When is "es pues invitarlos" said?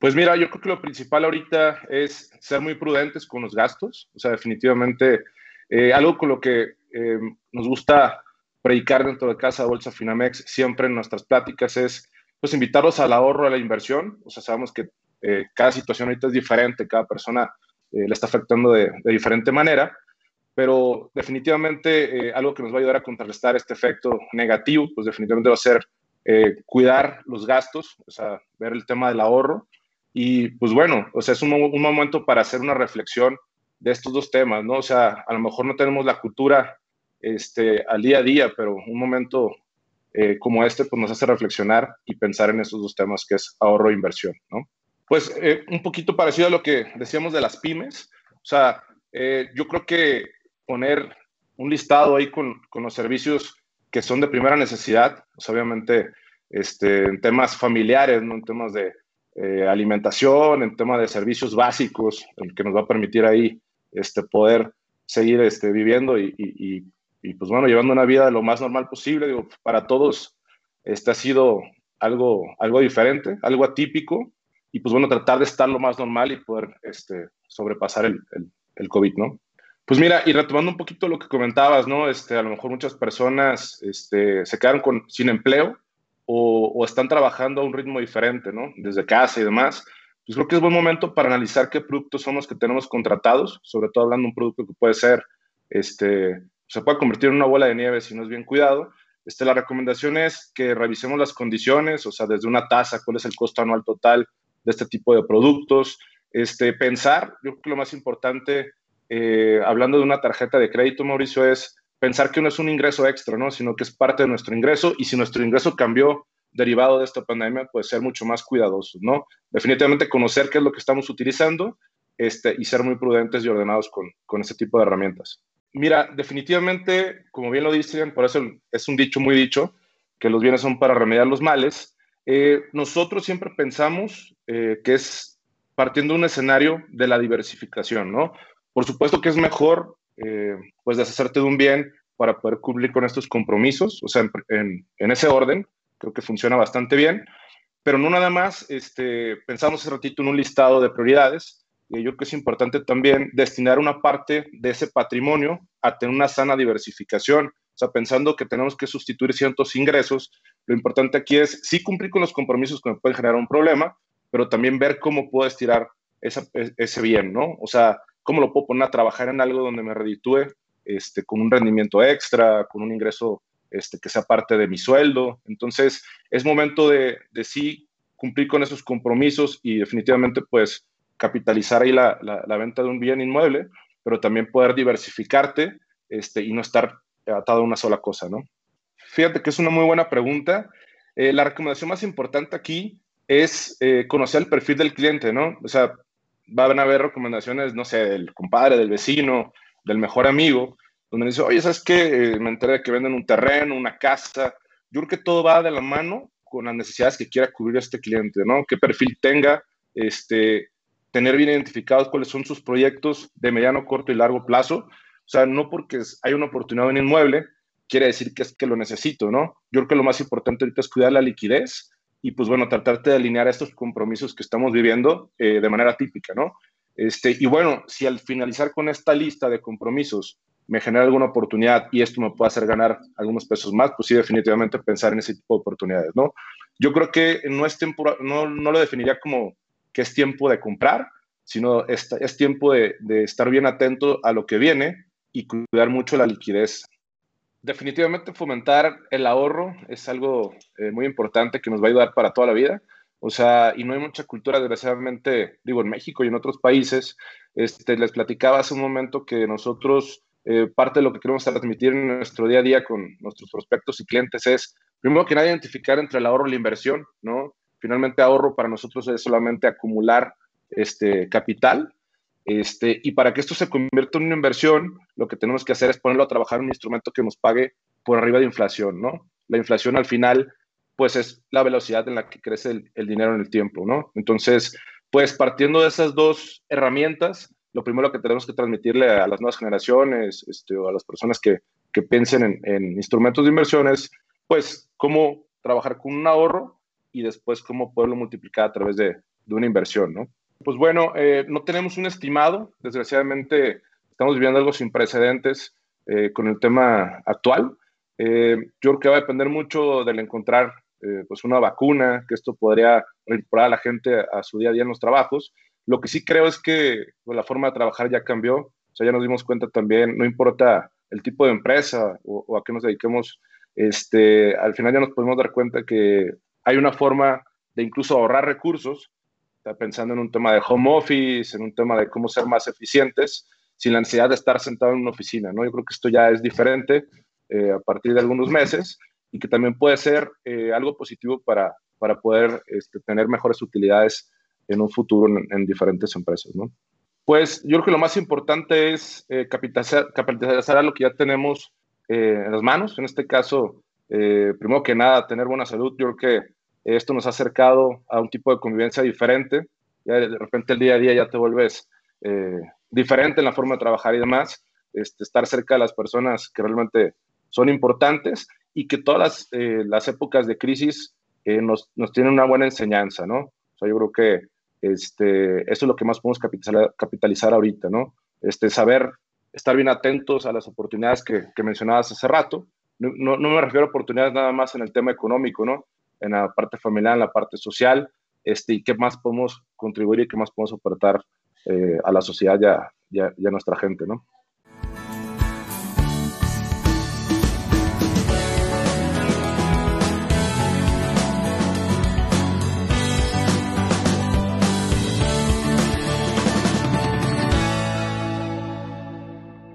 11.76-12.98